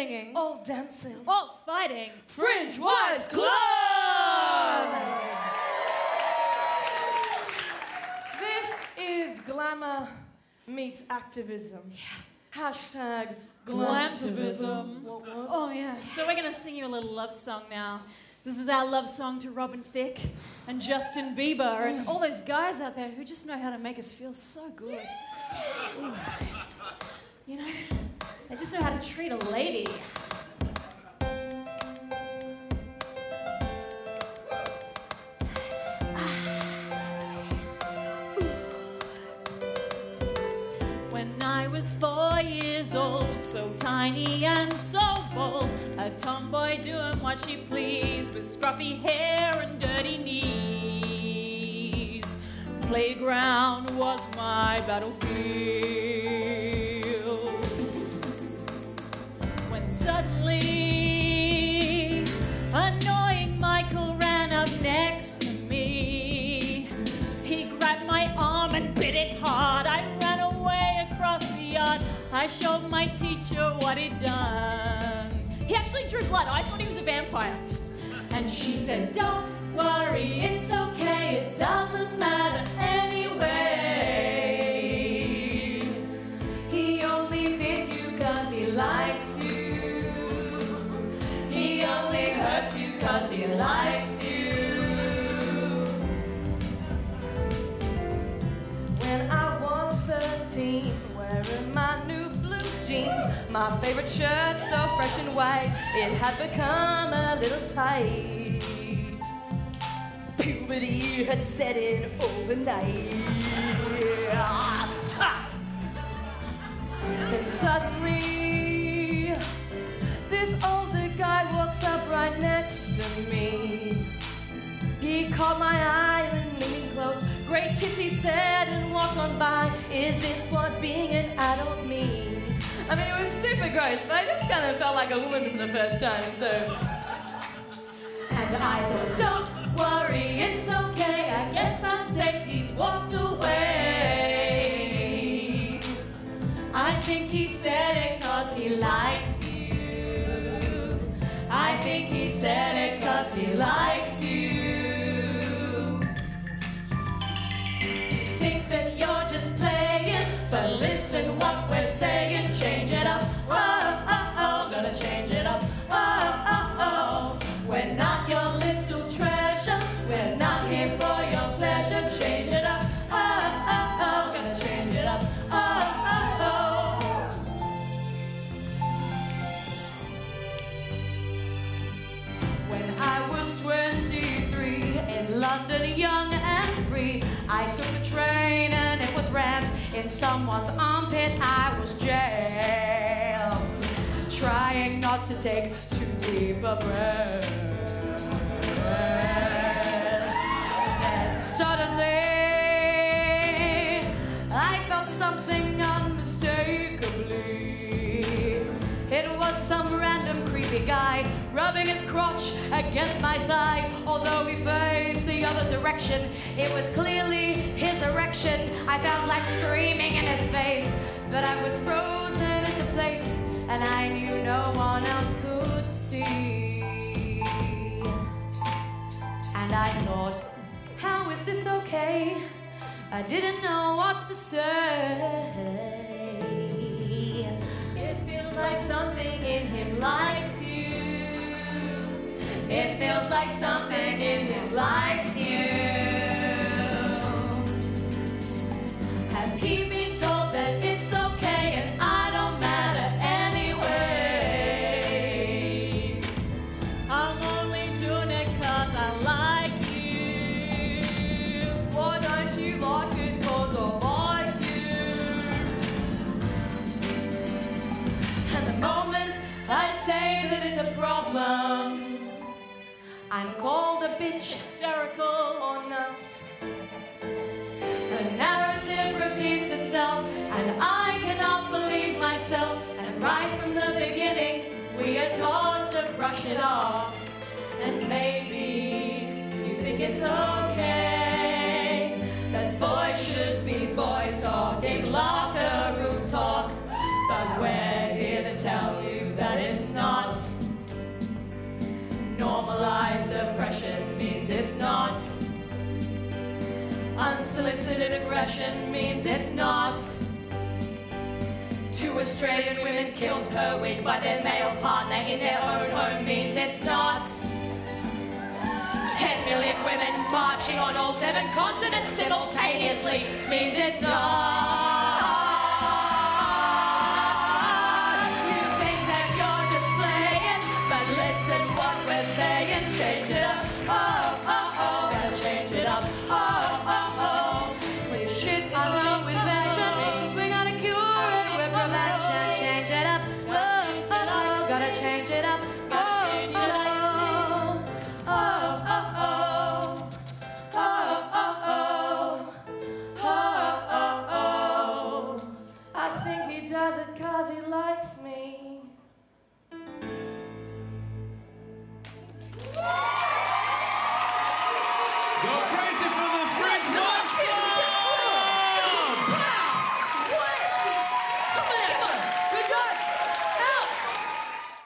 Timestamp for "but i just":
134.08-134.50